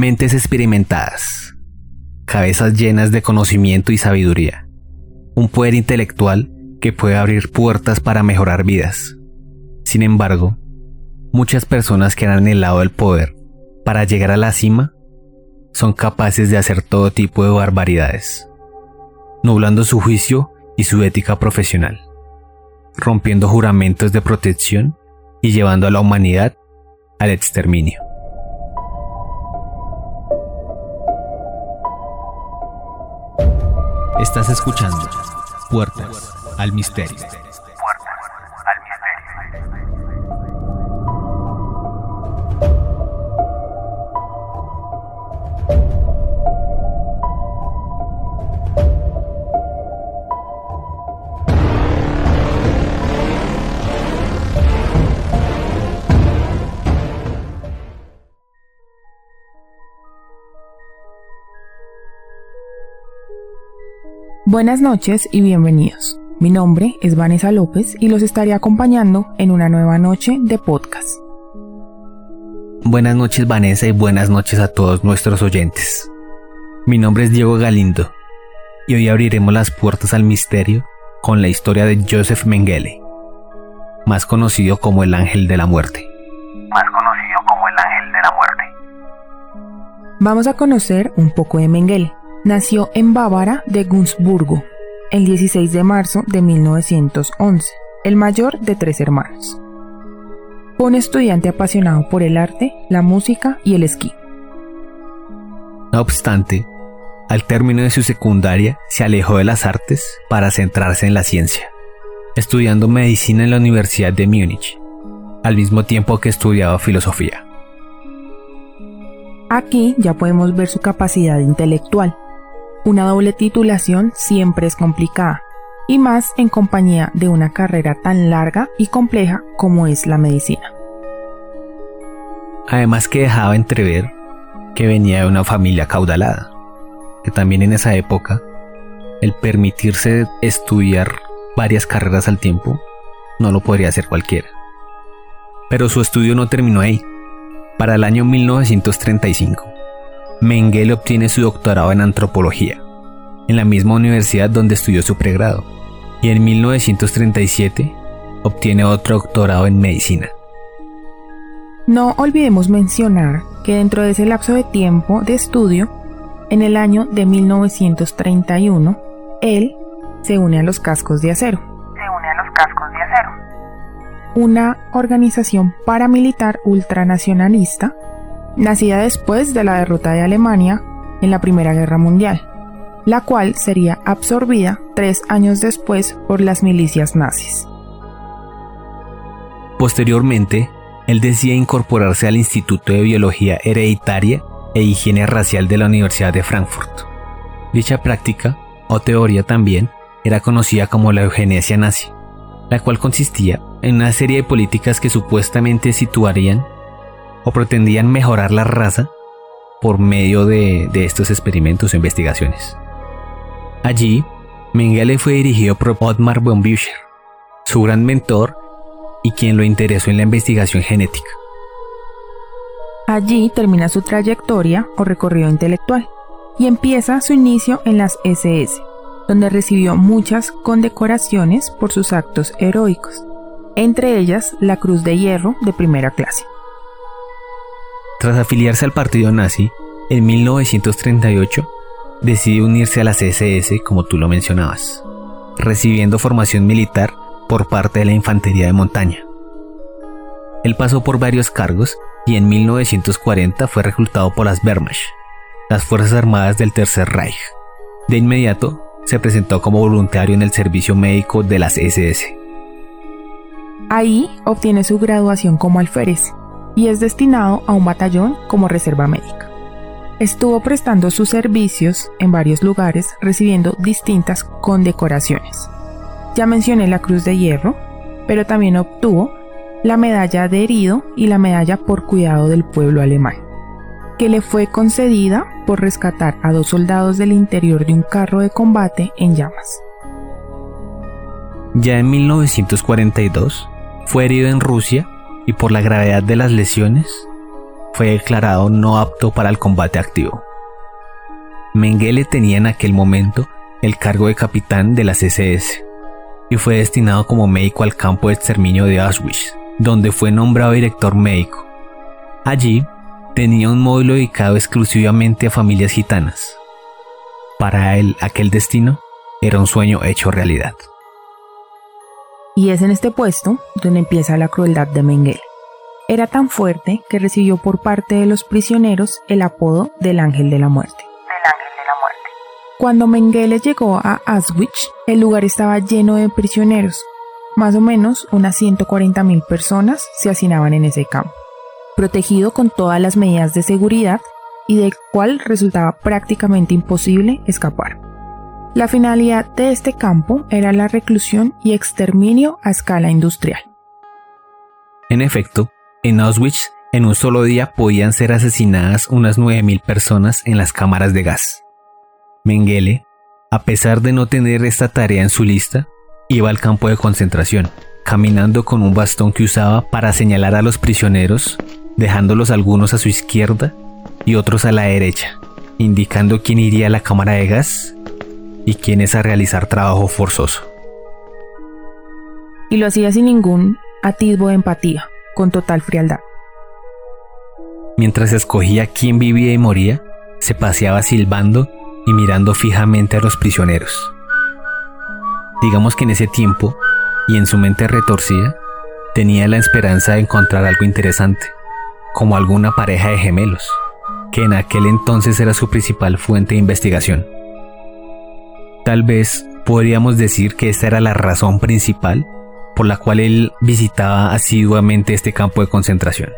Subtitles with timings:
[0.00, 1.54] Mentes experimentadas,
[2.24, 4.66] cabezas llenas de conocimiento y sabiduría,
[5.34, 9.18] un poder intelectual que puede abrir puertas para mejorar vidas.
[9.84, 10.56] Sin embargo,
[11.34, 13.36] muchas personas que han el lado del poder
[13.84, 14.94] para llegar a la cima
[15.74, 18.48] son capaces de hacer todo tipo de barbaridades,
[19.42, 22.00] nublando su juicio y su ética profesional,
[22.96, 24.96] rompiendo juramentos de protección
[25.42, 26.54] y llevando a la humanidad
[27.18, 28.00] al exterminio.
[34.20, 35.08] Estás escuchando
[35.70, 37.49] Puertas al Misterio.
[64.50, 66.18] Buenas noches y bienvenidos.
[66.40, 71.08] Mi nombre es Vanessa López y los estaré acompañando en una nueva noche de podcast.
[72.82, 76.10] Buenas noches Vanessa y buenas noches a todos nuestros oyentes.
[76.84, 78.10] Mi nombre es Diego Galindo
[78.88, 80.84] y hoy abriremos las puertas al misterio
[81.22, 83.00] con la historia de Joseph Mengele,
[84.04, 86.04] más conocido como el Ángel de la Muerte.
[86.70, 88.64] Más conocido como el Ángel de la Muerte.
[90.18, 92.12] Vamos a conocer un poco de Mengele
[92.44, 94.64] Nació en Bávara de Gunzburgo
[95.10, 97.68] el 16 de marzo de 1911,
[98.02, 99.60] el mayor de tres hermanos.
[100.78, 104.14] Fue un estudiante apasionado por el arte, la música y el esquí.
[105.92, 106.64] No obstante,
[107.28, 111.68] al término de su secundaria se alejó de las artes para centrarse en la ciencia,
[112.36, 114.78] estudiando medicina en la Universidad de Múnich,
[115.44, 117.44] al mismo tiempo que estudiaba filosofía.
[119.50, 122.16] Aquí ya podemos ver su capacidad intelectual,
[122.84, 125.42] una doble titulación siempre es complicada,
[125.86, 130.72] y más en compañía de una carrera tan larga y compleja como es la medicina.
[132.68, 134.12] Además que dejaba entrever
[134.74, 136.50] que venía de una familia caudalada,
[137.24, 138.40] que también en esa época
[139.20, 141.10] el permitirse estudiar
[141.56, 142.80] varias carreras al tiempo
[143.38, 144.48] no lo podría hacer cualquiera.
[145.68, 147.02] Pero su estudio no terminó ahí.
[147.78, 149.69] Para el año 1935,
[150.40, 152.80] Mengele obtiene su doctorado en antropología,
[153.46, 155.64] en la misma universidad donde estudió su pregrado,
[156.22, 157.94] y en 1937
[158.42, 160.28] obtiene otro doctorado en medicina.
[161.86, 165.90] No olvidemos mencionar que dentro de ese lapso de tiempo de estudio,
[166.48, 168.98] en el año de 1931,
[169.42, 169.76] él
[170.22, 171.58] se une a los cascos de acero.
[171.58, 173.30] Se une a los cascos de acero.
[174.34, 177.94] Una organización paramilitar ultranacionalista
[178.56, 180.82] nacida después de la derrota de Alemania
[181.22, 182.48] en la Primera Guerra Mundial,
[183.04, 187.66] la cual sería absorbida tres años después por las milicias nazis.
[189.78, 190.70] Posteriormente,
[191.06, 194.44] él decide incorporarse al Instituto de Biología Hereditaria
[194.74, 196.90] e Higiene Racial de la Universidad de Frankfurt.
[197.72, 199.90] Dicha práctica, o teoría también,
[200.24, 202.08] era conocida como la eugenesia nazi,
[202.68, 206.64] la cual consistía en una serie de políticas que supuestamente situarían
[207.44, 209.08] o pretendían mejorar la raza
[209.80, 212.76] por medio de, estos experimentos o investigaciones.
[213.82, 214.24] Allí,
[214.72, 216.94] Mengele fue dirigido por Otmar von Bücher,
[217.64, 218.56] su gran mentor
[219.22, 221.30] y quien lo interesó en la investigación genética.
[223.06, 226.08] Allí termina su trayectoria o recorrido intelectual
[226.58, 228.80] y empieza su inicio en las SS,
[229.26, 233.24] donde recibió muchas condecoraciones por sus actos heroicos,
[233.76, 236.44] entre ellas la Cruz de Hierro de primera clase.
[238.20, 239.70] Tras afiliarse al partido nazi,
[240.10, 241.66] en 1938
[242.20, 245.02] decidió unirse a las SS como tú lo mencionabas,
[245.56, 247.14] recibiendo formación militar
[247.48, 249.24] por parte de la Infantería de Montaña.
[250.64, 251.96] Él pasó por varios cargos
[252.26, 255.00] y en 1940 fue reclutado por las Wehrmacht,
[255.70, 257.40] las Fuerzas Armadas del Tercer Reich.
[258.06, 262.36] De inmediato se presentó como voluntario en el servicio médico de las SS.
[263.88, 266.34] Ahí obtiene su graduación como alférez
[266.80, 269.50] y es destinado a un batallón como reserva médica.
[270.18, 275.68] Estuvo prestando sus servicios en varios lugares recibiendo distintas condecoraciones.
[276.36, 277.76] Ya mencioné la Cruz de Hierro,
[278.26, 279.30] pero también obtuvo
[279.84, 283.36] la medalla de herido y la medalla por cuidado del pueblo alemán,
[284.18, 288.48] que le fue concedida por rescatar a dos soldados del interior de un carro de
[288.48, 289.82] combate en llamas.
[291.74, 293.68] Ya en 1942
[294.06, 295.06] fue herido en Rusia
[295.50, 297.08] y por la gravedad de las lesiones,
[297.94, 300.44] fue declarado no apto para el combate activo.
[301.74, 303.48] Mengele tenía en aquel momento
[303.82, 305.82] el cargo de capitán de la CSS
[306.50, 311.16] y fue destinado como médico al campo de exterminio de Auschwitz, donde fue nombrado director
[311.16, 311.66] médico.
[312.44, 312.86] Allí
[313.34, 316.56] tenía un módulo dedicado exclusivamente a familias gitanas.
[317.58, 319.00] Para él aquel destino
[319.42, 320.74] era un sueño hecho realidad.
[322.60, 325.40] Y es en este puesto donde empieza la crueldad de Mengele.
[326.08, 330.58] Era tan fuerte que recibió por parte de los prisioneros el apodo del ángel de
[330.58, 331.02] la muerte.
[332.78, 337.02] Cuando Mengele llegó a Auschwitz, el lugar estaba lleno de prisioneros.
[337.56, 341.32] Más o menos unas 140.000 personas se hacinaban en ese campo,
[341.96, 344.20] protegido con todas las medidas de seguridad
[344.68, 348.09] y del cual resultaba prácticamente imposible escapar.
[348.72, 353.60] La finalidad de este campo era la reclusión y exterminio a escala industrial.
[355.08, 355.72] En efecto,
[356.04, 361.12] en Auschwitz, en un solo día podían ser asesinadas unas 9.000 personas en las cámaras
[361.12, 361.64] de gas.
[362.44, 363.02] Mengele,
[363.50, 365.88] a pesar de no tener esta tarea en su lista,
[366.28, 367.68] iba al campo de concentración,
[368.04, 371.58] caminando con un bastón que usaba para señalar a los prisioneros,
[371.96, 373.74] dejándolos algunos a su izquierda
[374.24, 375.40] y otros a la derecha,
[375.78, 377.96] indicando quién iría a la cámara de gas
[378.70, 380.62] y quiénes a realizar trabajo forzoso.
[382.70, 386.20] Y lo hacía sin ningún atisbo de empatía, con total frialdad.
[387.96, 390.04] Mientras escogía quién vivía y moría,
[390.38, 391.68] se paseaba silbando
[392.06, 393.92] y mirando fijamente a los prisioneros.
[395.62, 396.78] Digamos que en ese tiempo,
[397.26, 398.56] y en su mente retorcida,
[399.16, 401.44] tenía la esperanza de encontrar algo interesante,
[402.14, 403.68] como alguna pareja de gemelos,
[404.30, 407.39] que en aquel entonces era su principal fuente de investigación.
[408.90, 412.26] Tal vez podríamos decir que esta era la razón principal
[412.74, 416.30] por la cual él visitaba asiduamente este campo de concentración.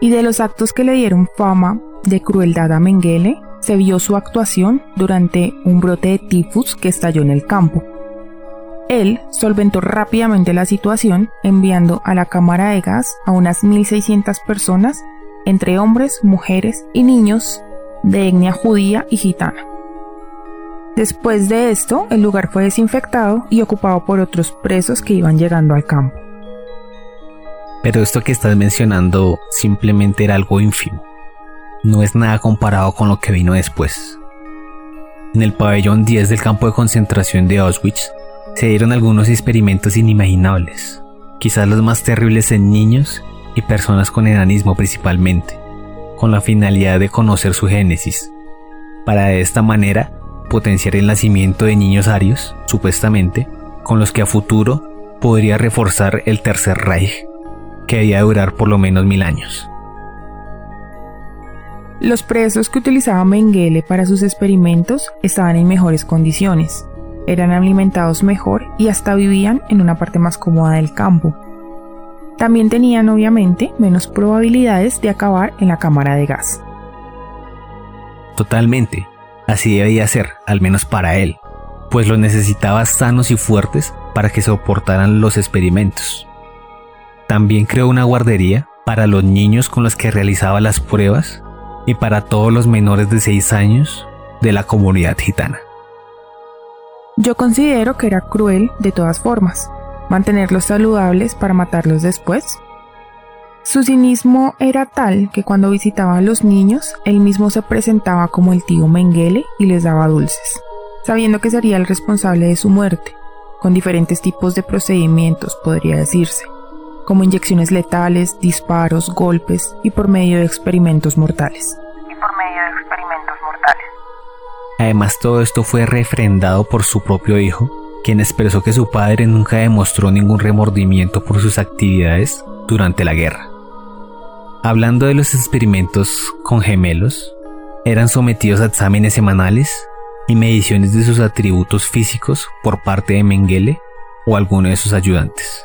[0.00, 4.14] Y de los actos que le dieron fama de crueldad a Mengele, se vio su
[4.14, 7.82] actuación durante un brote de tifus que estalló en el campo.
[8.88, 15.02] Él solventó rápidamente la situación enviando a la cámara de gas a unas 1.600 personas,
[15.44, 17.64] entre hombres, mujeres y niños
[18.04, 19.77] de etnia judía y gitana.
[20.98, 25.74] Después de esto, el lugar fue desinfectado y ocupado por otros presos que iban llegando
[25.74, 26.18] al campo.
[27.82, 31.08] Pero esto que estás mencionando simplemente era algo ínfimo
[31.84, 34.18] no es nada comparado con lo que vino después.
[35.34, 38.10] En el pabellón 10 del campo de concentración de Auschwitz
[38.54, 41.02] se dieron algunos experimentos inimaginables,
[41.38, 43.22] quizás los más terribles en niños
[43.54, 45.58] y personas con enanismo principalmente,
[46.16, 48.30] con la finalidad de conocer su génesis,
[49.04, 50.17] para de esta manera
[50.48, 53.46] potenciar el nacimiento de niños arios, supuestamente,
[53.82, 57.26] con los que a futuro podría reforzar el Tercer Reich,
[57.86, 59.68] que debía durar por lo menos mil años.
[62.00, 66.86] Los presos que utilizaba Mengele para sus experimentos estaban en mejores condiciones,
[67.26, 71.34] eran alimentados mejor y hasta vivían en una parte más cómoda del campo.
[72.36, 76.62] También tenían obviamente menos probabilidades de acabar en la cámara de gas.
[78.36, 79.07] Totalmente,
[79.48, 81.38] así debía ser, al menos para él,
[81.90, 86.28] pues los necesitaba sanos y fuertes para que soportaran los experimentos.
[87.26, 91.42] También creó una guardería para los niños con los que realizaba las pruebas
[91.86, 94.06] y para todos los menores de 6 años
[94.40, 95.58] de la comunidad gitana.
[97.16, 99.68] Yo considero que era cruel de todas formas,
[100.08, 102.58] mantenerlos saludables para matarlos después.
[103.70, 108.54] Su cinismo era tal que cuando visitaba a los niños, él mismo se presentaba como
[108.54, 110.62] el tío Mengele y les daba dulces,
[111.04, 113.14] sabiendo que sería el responsable de su muerte,
[113.60, 116.46] con diferentes tipos de procedimientos, podría decirse
[117.04, 121.78] como inyecciones letales, disparos, golpes y por medio de experimentos mortales.
[122.10, 123.84] Y por medio de experimentos mortales.
[124.78, 127.70] Además, todo esto fue refrendado por su propio hijo,
[128.02, 133.57] quien expresó que su padre nunca demostró ningún remordimiento por sus actividades durante la guerra.
[134.62, 137.32] Hablando de los experimentos con gemelos,
[137.84, 139.70] eran sometidos a exámenes semanales
[140.26, 143.78] y mediciones de sus atributos físicos por parte de Mengele
[144.26, 145.64] o alguno de sus ayudantes.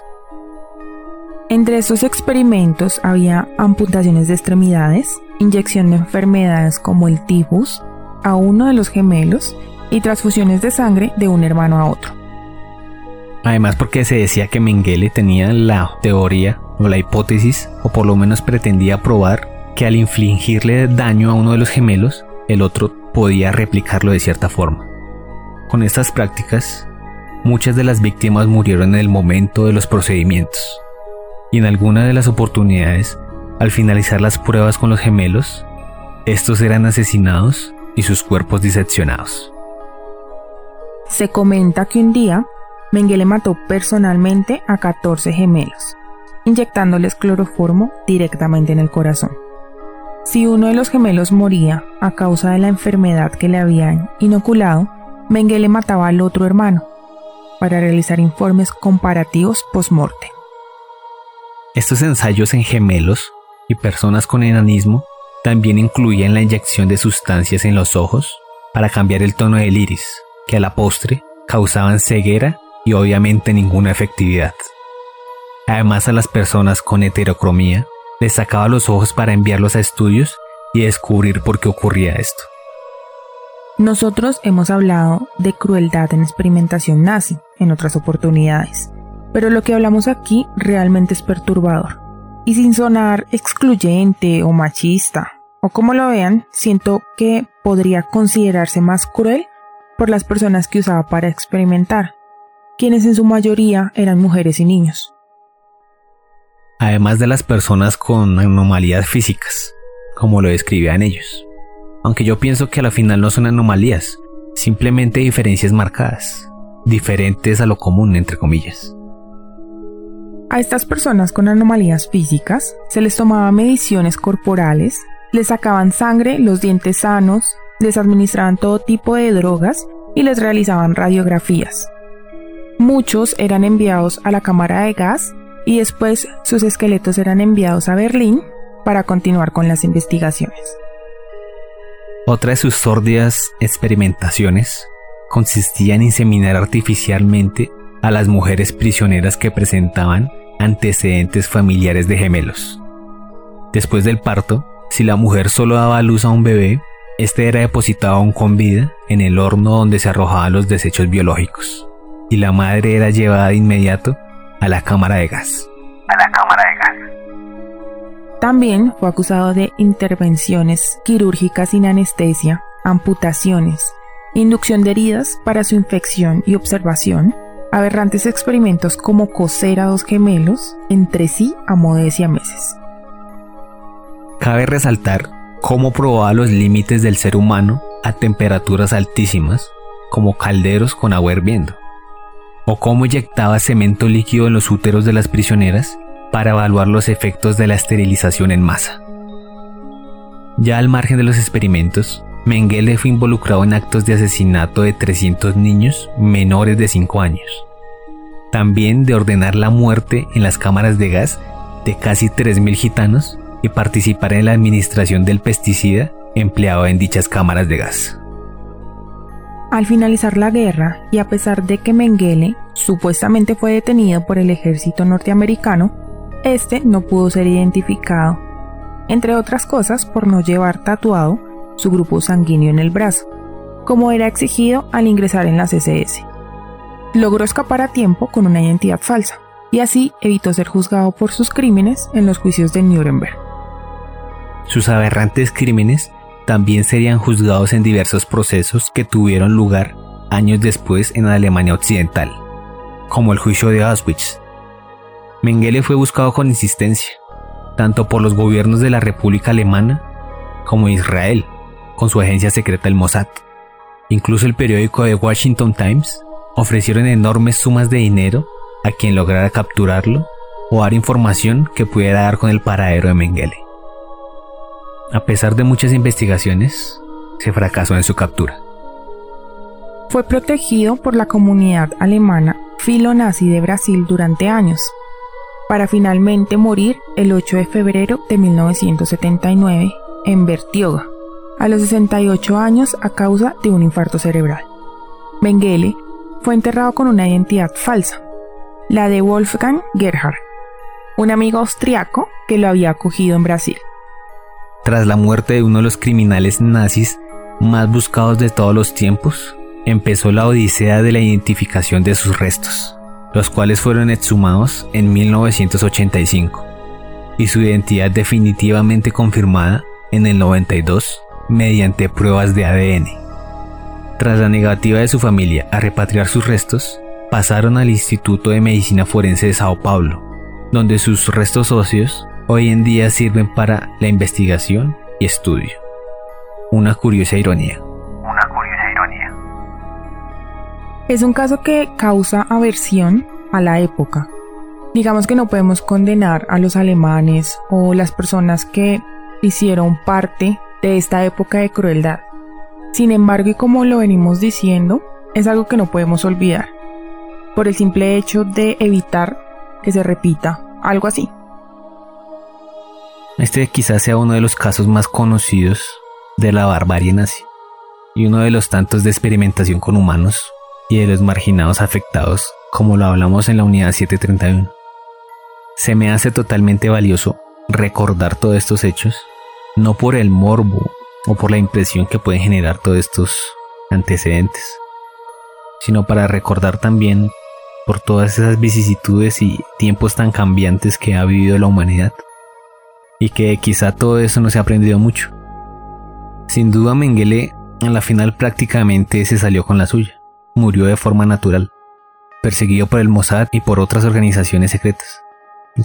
[1.50, 7.82] Entre estos experimentos había amputaciones de extremidades, inyección de enfermedades como el tifus
[8.24, 9.58] a uno de los gemelos
[9.90, 12.14] y transfusiones de sangre de un hermano a otro.
[13.44, 18.16] Además porque se decía que Mengele tenía la teoría o la hipótesis, o por lo
[18.16, 23.52] menos pretendía probar, que al infligirle daño a uno de los gemelos, el otro podía
[23.52, 24.86] replicarlo de cierta forma.
[25.70, 26.88] Con estas prácticas,
[27.44, 30.80] muchas de las víctimas murieron en el momento de los procedimientos
[31.52, 33.18] y en alguna de las oportunidades
[33.60, 35.66] al finalizar las pruebas con los gemelos,
[36.26, 39.52] estos eran asesinados y sus cuerpos diseccionados.
[41.08, 42.46] Se comenta que un día
[42.92, 45.96] Mengele mató personalmente a 14 gemelos,
[46.46, 49.32] inyectándoles cloroformo directamente en el corazón.
[50.26, 54.88] Si uno de los gemelos moría a causa de la enfermedad que le habían inoculado,
[55.30, 56.86] Mengele mataba al otro hermano
[57.60, 60.32] para realizar informes comparativos post-morte.
[61.76, 63.32] Estos ensayos en gemelos
[63.68, 65.06] y personas con enanismo
[65.44, 68.38] también incluían la inyección de sustancias en los ojos
[68.74, 70.06] para cambiar el tono del iris,
[70.48, 74.54] que a la postre causaban ceguera y obviamente ninguna efectividad.
[75.68, 77.88] Además a las personas con heterocromía
[78.20, 80.38] les sacaba los ojos para enviarlos a estudios
[80.74, 82.44] y descubrir por qué ocurría esto.
[83.78, 88.92] Nosotros hemos hablado de crueldad en experimentación nazi en otras oportunidades,
[89.32, 92.00] pero lo que hablamos aquí realmente es perturbador.
[92.46, 99.08] Y sin sonar excluyente o machista, o como lo vean, siento que podría considerarse más
[99.08, 99.48] cruel
[99.98, 102.16] por las personas que usaba para experimentar,
[102.78, 105.14] quienes en su mayoría eran mujeres y niños.
[106.84, 109.74] Además de las personas con anomalías físicas,
[110.18, 111.46] como lo describían ellos.
[112.04, 114.20] Aunque yo pienso que a la final no son anomalías,
[114.54, 116.46] simplemente diferencias marcadas,
[116.84, 118.94] diferentes a lo común, entre comillas.
[120.50, 125.00] A estas personas con anomalías físicas se les tomaba mediciones corporales,
[125.32, 127.46] les sacaban sangre, los dientes sanos,
[127.80, 131.88] les administraban todo tipo de drogas y les realizaban radiografías.
[132.78, 135.34] Muchos eran enviados a la cámara de gas
[135.66, 138.42] y después sus esqueletos eran enviados a Berlín
[138.86, 140.60] para continuar con las investigaciones.
[142.26, 144.88] Otra de sus sórdidas experimentaciones
[145.30, 150.30] consistía en inseminar artificialmente a las mujeres prisioneras que presentaban
[150.60, 152.80] antecedentes familiares de gemelos.
[153.74, 156.82] Después del parto, si la mujer solo daba luz a un bebé,
[157.18, 161.88] este era depositado aún con vida en el horno donde se arrojaban los desechos biológicos
[162.30, 164.18] y la madre era llevada de inmediato
[164.64, 165.70] a la cámara de gas.
[166.08, 168.40] A la cámara de gas.
[168.40, 173.94] También fue acusado de intervenciones quirúrgicas sin anestesia, amputaciones,
[174.34, 177.36] inducción de heridas para su infección y observación,
[177.74, 182.78] aberrantes experimentos como coser a dos gemelos entre sí a modo de meses.
[184.40, 185.30] Cabe resaltar
[185.62, 189.70] cómo probaba los límites del ser humano a temperaturas altísimas,
[190.10, 191.83] como calderos con agua hirviendo
[192.66, 195.98] o cómo inyectaba cemento líquido en los úteros de las prisioneras
[196.32, 199.02] para evaluar los efectos de la esterilización en masa.
[200.58, 205.56] Ya al margen de los experimentos, Mengele fue involucrado en actos de asesinato de 300
[205.56, 207.66] niños menores de 5 años.
[208.52, 211.40] También de ordenar la muerte en las cámaras de gas
[211.86, 217.68] de casi 3.000 gitanos y participar en la administración del pesticida empleado en dichas cámaras
[217.68, 218.20] de gas.
[219.74, 224.52] Al finalizar la guerra, y a pesar de que Mengele supuestamente fue detenido por el
[224.52, 225.92] ejército norteamericano,
[226.44, 228.38] este no pudo ser identificado,
[229.08, 231.40] entre otras cosas por no llevar tatuado
[231.76, 233.26] su grupo sanguíneo en el brazo,
[233.84, 236.24] como era exigido al ingresar en la CSS.
[237.16, 239.40] Logró escapar a tiempo con una identidad falsa,
[239.72, 243.36] y así evitó ser juzgado por sus crímenes en los juicios de Nuremberg.
[244.68, 246.12] Sus aberrantes crímenes
[246.46, 249.96] también serían juzgados en diversos procesos que tuvieron lugar
[250.30, 252.32] años después en Alemania Occidental,
[253.10, 254.40] como el juicio de Auschwitz.
[255.42, 257.12] Mengele fue buscado con insistencia,
[257.78, 260.02] tanto por los gobiernos de la República Alemana
[260.66, 261.46] como Israel,
[261.96, 263.28] con su agencia secreta el Mossad.
[264.10, 266.22] Incluso el periódico The Washington Times
[266.56, 268.48] ofrecieron enormes sumas de dinero
[268.84, 270.28] a quien lograra capturarlo
[270.70, 273.63] o dar información que pudiera dar con el paradero de Mengele.
[275.12, 277.00] A pesar de muchas investigaciones,
[277.40, 278.60] se fracasó en su captura.
[280.10, 284.82] Fue protegido por la comunidad alemana filo-nazi de Brasil durante años,
[285.70, 289.94] para finalmente morir el 8 de febrero de 1979
[290.26, 291.08] en Bertioga,
[291.60, 294.66] a los 68 años a causa de un infarto cerebral.
[295.42, 295.96] Mengele
[296.42, 298.22] fue enterrado con una identidad falsa,
[298.90, 300.36] la de Wolfgang Gerhard,
[301.18, 303.78] un amigo austriaco que lo había acogido en Brasil
[304.84, 307.20] tras la muerte de uno de los criminales nazis
[307.60, 312.96] más buscados de todos los tiempos, empezó la odisea de la identificación de sus restos,
[313.34, 316.66] los cuales fueron exhumados en 1985
[317.38, 323.08] y su identidad definitivamente confirmada en el 92 mediante pruebas de ADN.
[324.20, 327.00] Tras la negativa de su familia a repatriar sus restos,
[327.32, 332.84] pasaron al Instituto de Medicina Forense de Sao Paulo, donde sus restos óseos hoy en
[332.84, 335.72] día sirven para la investigación y estudio.
[336.72, 337.80] Una curiosa ironía.
[337.82, 339.34] Una curiosa ironía.
[341.08, 344.28] Es un caso que causa aversión a la época.
[344.94, 349.02] Digamos que no podemos condenar a los alemanes o las personas que
[349.42, 352.22] hicieron parte de esta época de crueldad.
[352.92, 355.02] Sin embargo, y como lo venimos diciendo,
[355.34, 356.70] es algo que no podemos olvidar,
[357.56, 359.40] por el simple hecho de evitar
[359.82, 361.30] que se repita algo así.
[363.40, 365.82] Este quizás sea uno de los casos más conocidos
[366.38, 367.44] de la barbarie nazi
[368.14, 370.52] y uno de los tantos de experimentación con humanos
[370.88, 374.72] y de los marginados afectados, como lo hablamos en la unidad 731.
[375.76, 379.16] Se me hace totalmente valioso recordar todos estos hechos,
[379.76, 380.92] no por el morbo
[381.26, 383.36] o por la impresión que pueden generar todos estos
[383.90, 384.64] antecedentes,
[385.80, 387.32] sino para recordar también
[387.88, 392.14] por todas esas vicisitudes y tiempos tan cambiantes que ha vivido la humanidad,
[393.24, 395.34] y que quizá todo eso no se ha aprendido mucho.
[396.50, 400.20] Sin duda Mengele a la final prácticamente se salió con la suya,
[400.56, 401.72] murió de forma natural,
[402.42, 405.22] perseguido por el Mossad y por otras organizaciones secretas,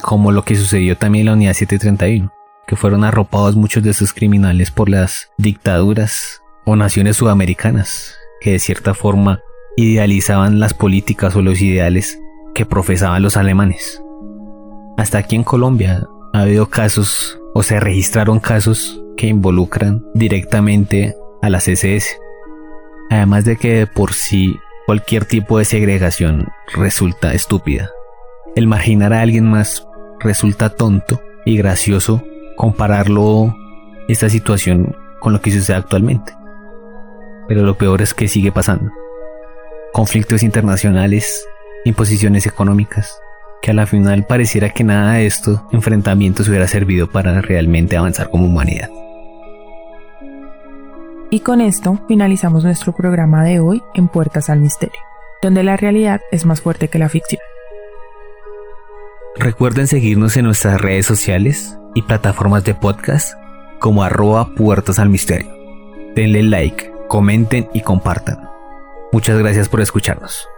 [0.03, 2.33] como lo que sucedió también en la Unidad 731,
[2.67, 8.59] que fueron arropados muchos de sus criminales por las dictaduras o naciones sudamericanas, que de
[8.59, 9.39] cierta forma
[9.77, 12.19] idealizaban las políticas o los ideales
[12.53, 14.03] que profesaban los alemanes.
[14.97, 21.51] Hasta aquí en Colombia ha habido casos o se registraron casos que involucran directamente a
[21.51, 22.19] las SS.
[23.11, 27.91] Además de que de por sí cualquier tipo de segregación resulta estúpida.
[28.57, 29.87] El marginar a alguien más
[30.21, 32.23] resulta tonto y gracioso
[32.57, 33.55] compararlo
[34.09, 36.33] esta situación con lo que sucede actualmente.
[37.49, 38.91] Pero lo peor es que sigue pasando
[39.93, 41.47] conflictos internacionales,
[41.85, 43.21] imposiciones económicas,
[43.63, 48.31] que a la final pareciera que nada de estos enfrentamientos hubiera servido para realmente avanzar
[48.31, 48.91] como humanidad.
[51.31, 55.01] Y con esto finalizamos nuestro programa de hoy en Puertas al Misterio,
[55.43, 57.41] donde la realidad es más fuerte que la ficción.
[59.37, 63.35] Recuerden seguirnos en nuestras redes sociales y plataformas de podcast
[63.79, 65.49] como arroba puertas al misterio.
[66.17, 68.49] Denle like, comenten y compartan.
[69.13, 70.49] Muchas gracias por escucharnos.